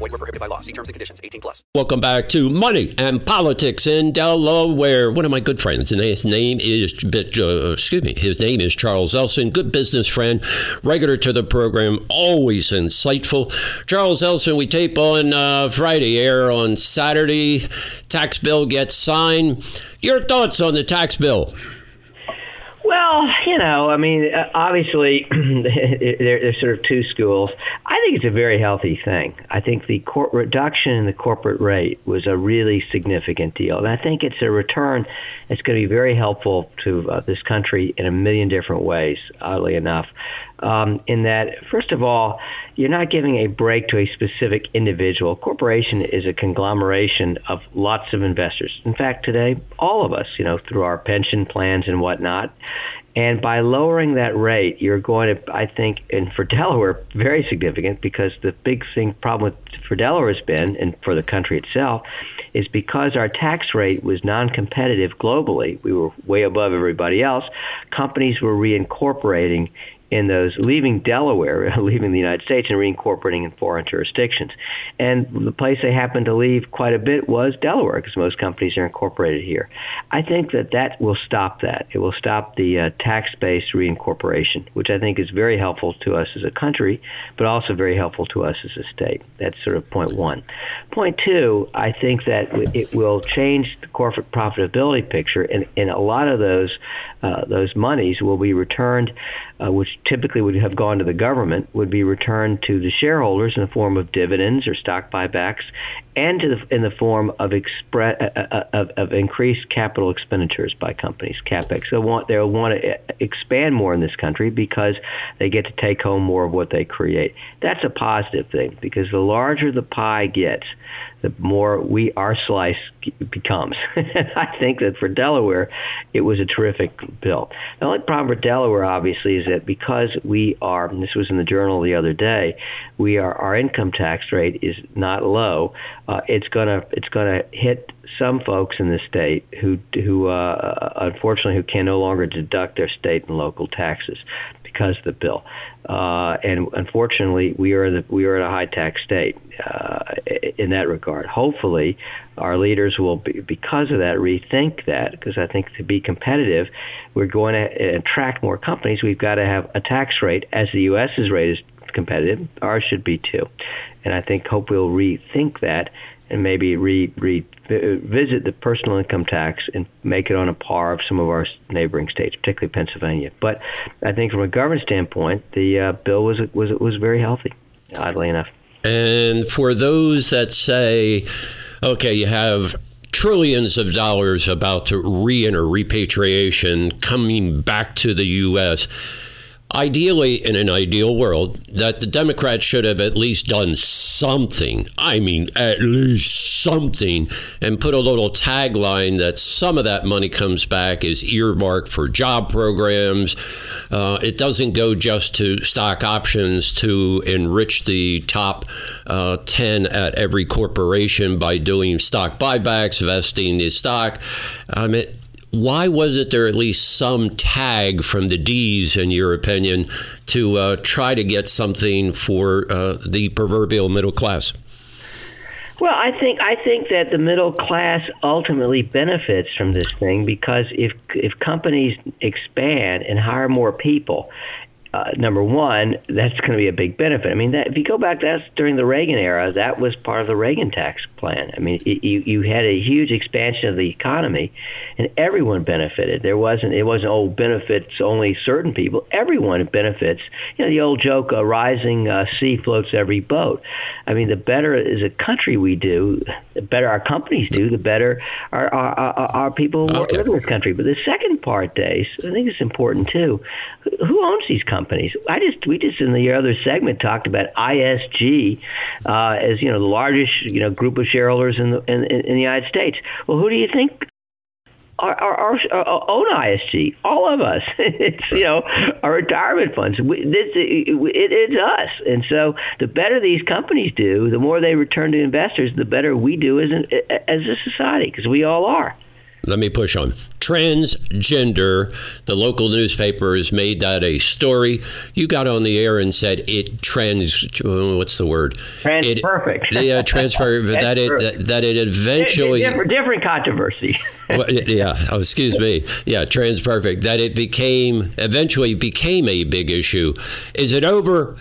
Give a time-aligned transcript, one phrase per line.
[0.00, 0.60] Void were prohibited by law.
[0.60, 1.20] See terms and conditions.
[1.22, 1.62] 18 plus.
[1.74, 5.12] Welcome back to Money and Politics in Delaware.
[5.12, 8.74] One of my good friends, and his name is, uh, excuse me, his name is
[8.74, 9.50] Charles Elson.
[9.50, 10.42] Good business friend,
[10.82, 13.52] regular to the program, always insightful.
[13.84, 17.66] Charles Elson, we tape on uh, Friday, air on Saturday.
[18.08, 19.82] Tax bill gets signed.
[20.00, 21.52] Your thoughts on the tax bill?
[22.90, 27.50] Well, you know, I mean, uh, obviously, there, there's sort of two schools.
[27.86, 29.32] I think it's a very healthy thing.
[29.48, 33.86] I think the court reduction in the corporate rate was a really significant deal, and
[33.86, 35.06] I think it's a return
[35.46, 39.18] that's going to be very helpful to uh, this country in a million different ways.
[39.40, 40.08] Oddly enough,
[40.62, 42.38] um, in that, first of all,
[42.76, 45.36] you're not giving a break to a specific individual.
[45.36, 48.80] Corporation is a conglomeration of lots of investors.
[48.84, 52.54] In fact, today, all of us, you know, through our pension plans and whatnot,
[53.16, 58.00] and by lowering that rate, you're going to, I think, and for Delaware, very significant
[58.00, 62.02] because the big thing problem with, for Delaware has been, and for the country itself,
[62.54, 65.82] is because our tax rate was non-competitive globally.
[65.82, 67.44] We were way above everybody else.
[67.90, 69.70] Companies were reincorporating
[70.10, 74.50] in those leaving Delaware, leaving the United States and reincorporating in foreign jurisdictions.
[74.98, 78.76] And the place they happened to leave quite a bit was Delaware because most companies
[78.76, 79.68] are incorporated here.
[80.10, 81.86] I think that that will stop that.
[81.92, 86.28] It will stop the uh, tax-based reincorporation, which I think is very helpful to us
[86.34, 87.00] as a country,
[87.36, 89.22] but also very helpful to us as a state.
[89.38, 90.42] That's sort of point one.
[90.90, 95.98] Point two, I think that it will change the corporate profitability picture, and, and a
[95.98, 96.76] lot of those
[97.22, 99.12] uh, those monies will be returned
[99.60, 103.56] uh, which typically would have gone to the government, would be returned to the shareholders
[103.56, 105.62] in the form of dividends or stock buybacks,
[106.16, 110.92] and the, in the form of, expre- uh, uh, of, of, increased capital expenditures by
[110.92, 111.90] companies, capex.
[111.90, 114.96] They'll want they'll want to expand more in this country because
[115.38, 117.34] they get to take home more of what they create.
[117.60, 120.66] That's a positive thing because the larger the pie gets,
[121.22, 122.78] the more we our slice
[123.30, 123.76] becomes.
[123.96, 125.70] I think that for Delaware,
[126.12, 127.50] it was a terrific bill.
[127.78, 131.44] The only problem for Delaware, obviously, is that because we are, this was in the
[131.44, 132.56] journal the other day,
[132.98, 135.74] we are our income tax rate is not low.
[136.10, 141.54] Uh, it's gonna it's gonna hit some folks in the state who who uh, unfortunately
[141.54, 144.18] who can no longer deduct their state and local taxes
[144.64, 145.44] because of the bill.
[145.88, 150.02] Uh, and unfortunately, we are the, we are in a high tax state uh,
[150.58, 151.26] in that regard.
[151.26, 151.96] Hopefully,
[152.36, 155.12] our leaders will, be, because of that, rethink that.
[155.12, 156.70] Because I think to be competitive,
[157.14, 159.00] we're going to attract more companies.
[159.02, 161.58] We've got to have a tax rate as the U.S.'s rate is
[161.92, 162.48] competitive.
[162.62, 163.48] Ours should be too.
[164.04, 165.90] And I think hope we'll rethink that
[166.30, 170.92] and maybe re, re visit the personal income tax and make it on a par
[170.92, 173.30] of some of our neighboring states, particularly Pennsylvania.
[173.40, 173.60] But
[174.02, 177.52] I think from a government standpoint, the uh, bill was was was very healthy,
[177.98, 178.48] oddly enough.
[178.84, 181.26] And for those that say,
[181.82, 182.74] okay, you have
[183.12, 189.29] trillions of dollars about to re-enter repatriation coming back to the U.S
[189.72, 194.86] Ideally, in an ideal world, that the Democrats should have at least done something.
[194.98, 197.28] I mean, at least something,
[197.62, 202.08] and put a little tagline that some of that money comes back is earmarked for
[202.08, 203.36] job programs.
[203.92, 208.64] Uh, it doesn't go just to stock options to enrich the top
[209.06, 214.20] uh, 10 at every corporation by doing stock buybacks, vesting the stock.
[214.74, 215.06] I mean,
[215.50, 219.86] why wasn't there at least some tag from the D's, in your opinion,
[220.26, 224.52] to uh, try to get something for uh, the proverbial middle class?
[225.80, 230.66] Well, I think I think that the middle class ultimately benefits from this thing because
[230.72, 234.30] if if companies expand and hire more people,
[234.92, 237.30] uh, number one, that's going to be a big benefit.
[237.30, 239.52] I mean, that, if you go back, that's during the Reagan era.
[239.52, 241.52] That was part of the Reagan tax plan.
[241.56, 244.52] I mean, it, you you had a huge expansion of the economy,
[244.98, 246.22] and everyone benefited.
[246.22, 249.06] There wasn't it wasn't oh benefits only certain people.
[249.12, 250.22] Everyone benefits.
[250.56, 253.62] You know, the old joke, a rising uh, sea floats every boat.
[254.08, 256.20] I mean, the better as a country we do,
[256.54, 258.20] the better our companies do, the better
[258.50, 260.16] our our, our, our people okay.
[260.16, 260.72] live in this country.
[260.72, 263.40] But the second part, Dace, I think it's important too.
[264.04, 264.79] Who owns these companies?
[264.80, 265.14] Companies.
[265.28, 268.60] I just we just in the other segment talked about ISG
[269.04, 272.34] uh, as you know the largest you know group of shareholders in the in, in
[272.34, 272.98] the United States.
[273.26, 274.06] Well, who do you think
[274.98, 277.62] our, our, our, own ISG, all of us.
[277.78, 278.62] it's you know
[279.02, 279.98] our retirement funds.
[279.98, 284.60] We, this, it, it, it's us, and so the better these companies do, the more
[284.60, 286.84] they return to investors, the better we do as an,
[287.28, 288.94] as a society, because we all are
[289.44, 290.10] let me push on
[290.40, 291.90] transgender.
[292.26, 294.80] The local newspapers made that a story.
[295.14, 297.46] You got on the air and said it trans.
[297.64, 298.54] Oh, what's the word?
[298.54, 299.72] Trans it, perfect.
[299.80, 300.60] Yeah, transfer.
[300.80, 303.98] that it that, that, it eventually different, different controversy.
[304.28, 304.94] well, yeah.
[305.10, 305.84] Oh, excuse me.
[306.04, 307.02] Yeah, TransPerfect.
[307.02, 310.12] That it became eventually became a big issue.
[310.54, 311.36] Is it over?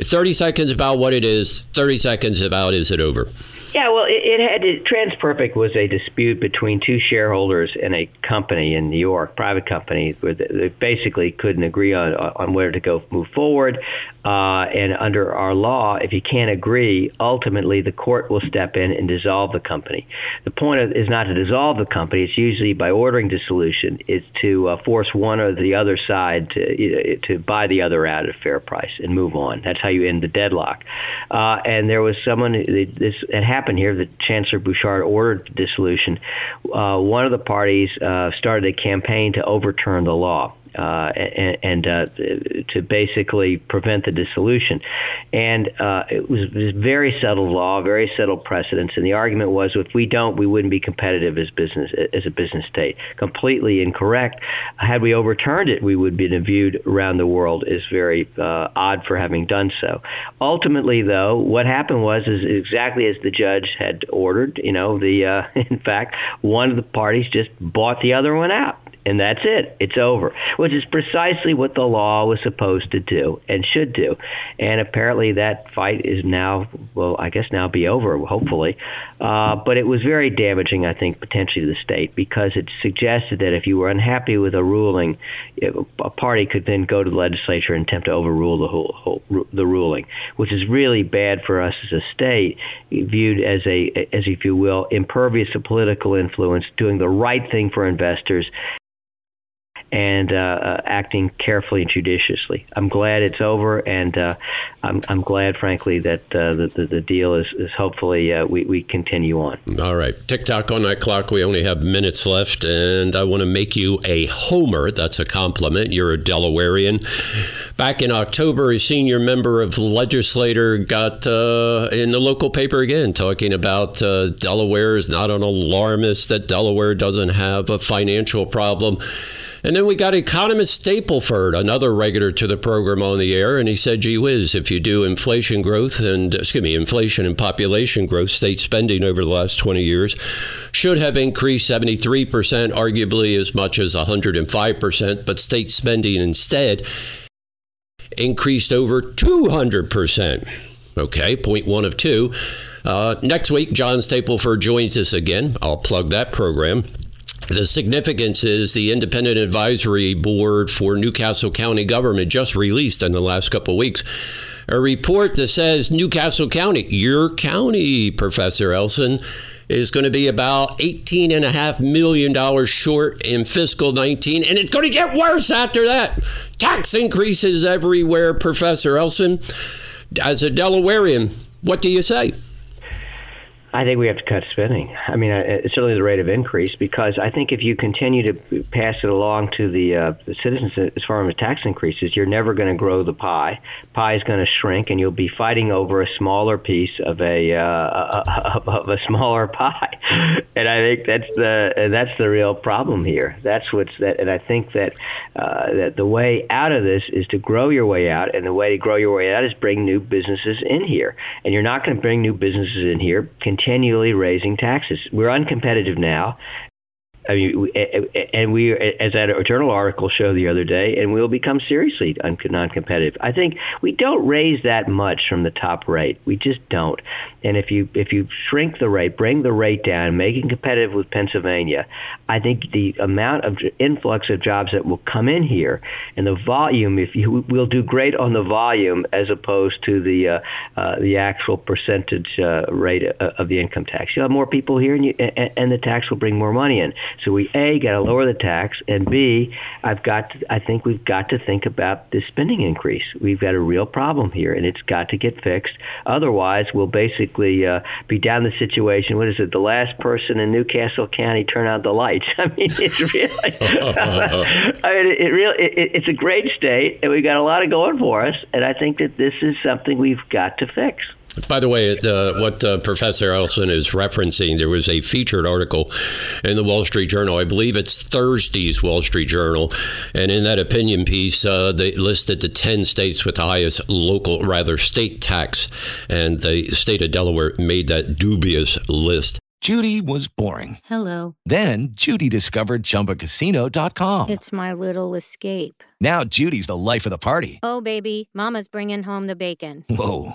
[0.00, 3.26] 30 seconds about what it is, 30 seconds about is it over?
[3.74, 8.06] Yeah, well, it, it had it, TransPerfect was a dispute between two shareholders in a
[8.22, 12.80] company in New York, private company, where they basically couldn't agree on on where to
[12.80, 13.78] go move forward.
[14.24, 18.92] Uh, and under our law, if you can't agree, ultimately the court will step in
[18.92, 20.06] and dissolve the company.
[20.44, 22.24] The point is not to dissolve the company.
[22.24, 23.98] It's usually by ordering dissolution.
[24.06, 28.06] It's to uh, force one or the other side to you to buy the other
[28.06, 29.62] out at a fair price and move on.
[29.62, 30.84] That's how you end the deadlock.
[31.30, 33.94] Uh, and there was someone this had happened here.
[33.94, 36.20] The Chancellor Bouchard ordered the dissolution.
[36.72, 41.58] Uh, one of the parties uh, started a campaign to overturn the law uh, and,
[41.62, 42.06] and uh,
[42.68, 44.80] to basically prevent the dissolution.
[45.32, 48.94] And uh, it was, was very settled law, very settled precedents.
[48.96, 52.30] And the argument was, if we don't, we wouldn't be competitive as business as a
[52.30, 52.96] business state.
[53.16, 54.40] Completely incorrect.
[54.76, 59.04] Had we overturned it, we would be viewed around the world as very uh, odd
[59.04, 60.02] for having done so.
[60.40, 64.60] Ultimately, though, what happened was is exactly as the judge had ordered.
[64.62, 68.52] You know, the uh, in fact, one of the parties just bought the other one
[68.52, 69.74] out and that's it.
[69.80, 74.18] It's over, which is precisely what the law was supposed to do and should do.
[74.58, 78.76] And apparently that fight is now, well, I guess now be over, hopefully.
[79.18, 83.38] Uh, but it was very damaging, I think, potentially to the state because it suggested
[83.38, 85.16] that if you were unhappy with a ruling,
[85.62, 89.22] a party could then go to the legislature and attempt to overrule the whole, whole
[89.52, 90.06] the ruling,
[90.36, 92.58] which is really bad for us as a state,
[92.90, 97.70] viewed as a, as if you will, impervious to political influence, doing the right thing
[97.70, 98.50] for investors
[99.90, 102.66] and uh, uh, acting carefully and judiciously.
[102.74, 104.34] I'm glad it's over, and uh,
[104.82, 108.64] I'm, I'm glad, frankly, that uh, the, the, the deal is, is hopefully uh, we,
[108.64, 109.58] we continue on.
[109.80, 110.14] All right.
[110.26, 111.30] Tick tock on that clock.
[111.30, 114.90] We only have minutes left, and I want to make you a homer.
[114.90, 115.92] That's a compliment.
[115.92, 117.76] You're a Delawarean.
[117.76, 122.80] Back in October, a senior member of the legislature got uh, in the local paper
[122.80, 128.98] again talking about Delaware is not an alarmist, that Delaware doesn't have a financial problem.
[129.64, 133.68] And then we got economist Stapleford, another regular to the program on the air, and
[133.68, 138.06] he said, gee whiz, if you do inflation growth and, excuse me, inflation and population
[138.06, 140.14] growth, state spending over the last 20 years
[140.72, 146.82] should have increased 73%, arguably as much as 105%, but state spending instead
[148.16, 150.76] increased over 200%.
[150.98, 152.32] Okay, point one of two.
[152.84, 155.56] Uh, next week, John Stapleford joins us again.
[155.62, 156.82] I'll plug that program.
[157.48, 163.12] The significance is the Independent Advisory Board for New Castle County Government just released in
[163.12, 164.04] the last couple of weeks
[164.68, 169.16] a report that says New Castle County, your county, Professor Elson,
[169.70, 174.90] is going to be about $18.5 million short in fiscal 19, and it's going to
[174.90, 176.22] get worse after that.
[176.58, 179.38] Tax increases everywhere, Professor Elson.
[180.22, 182.32] As a Delawarean, what do you say?
[183.72, 184.96] I think we have to cut spending.
[185.06, 188.62] I mean, uh, certainly the rate of increase, because I think if you continue to
[188.70, 192.54] pass it along to the, uh, the citizens as far as tax increases, you're never
[192.54, 193.60] going to grow the pie.
[193.92, 197.54] Pie is going to shrink, and you'll be fighting over a smaller piece of a
[197.54, 199.98] uh, of a smaller pie.
[200.56, 203.36] And I think that's the that's the real problem here.
[203.42, 204.94] That's what's that, and I think that
[205.36, 208.54] uh, that the way out of this is to grow your way out, and the
[208.54, 211.16] way to grow your way out is bring new businesses in here.
[211.44, 215.00] And you're not going to bring new businesses in here continually raising taxes.
[215.12, 216.38] We're uncompetitive now.
[217.28, 217.68] I mean,
[218.32, 223.16] and we, as that journal article showed the other day, and we'll become seriously non-competitive.
[223.20, 226.18] I think we don't raise that much from the top rate.
[226.24, 227.00] We just don't.
[227.44, 230.94] And if you if you shrink the rate, bring the rate down, make it competitive
[230.94, 231.86] with Pennsylvania,
[232.28, 235.80] I think the amount of influx of jobs that will come in here
[236.16, 240.28] and the volume, if you will do great on the volume as opposed to the
[240.28, 240.40] uh,
[240.76, 244.16] uh, the actual percentage uh, rate of the income tax.
[244.16, 246.94] You'll have more people here, and, you, and the tax will bring more money in.
[247.24, 250.84] So we a got to lower the tax, and b I've got to, I think
[250.84, 253.04] we've got to think about the spending increase.
[253.20, 255.74] We've got a real problem here, and it's got to get fixed.
[256.06, 259.16] Otherwise, we'll basically uh, be down the situation.
[259.16, 259.52] What is it?
[259.52, 262.26] The last person in New Castle County turn out the lights.
[262.38, 263.28] I mean, it's really.
[264.84, 265.58] I mean, it, it really.
[265.58, 268.36] It, it's a great state, and we've got a lot of going for us.
[268.52, 271.04] And I think that this is something we've got to fix.
[271.46, 275.90] By the way, uh, what uh, Professor Elson is referencing, there was a featured article
[276.44, 277.38] in the Wall Street Journal.
[277.38, 279.72] I believe it's Thursday's Wall Street Journal.
[280.14, 284.42] And in that opinion piece, uh, they listed the 10 states with the highest local,
[284.42, 285.68] rather, state tax.
[286.08, 289.38] And the state of Delaware made that dubious list.
[289.60, 290.78] Judy was boring.
[290.84, 291.34] Hello.
[291.44, 294.30] Then Judy discovered ChumbaCasino.com.
[294.30, 295.82] It's my little escape.
[296.00, 297.58] Now Judy's the life of the party.
[297.62, 299.84] Oh, baby, Mama's bringing home the bacon.
[299.90, 300.34] Whoa,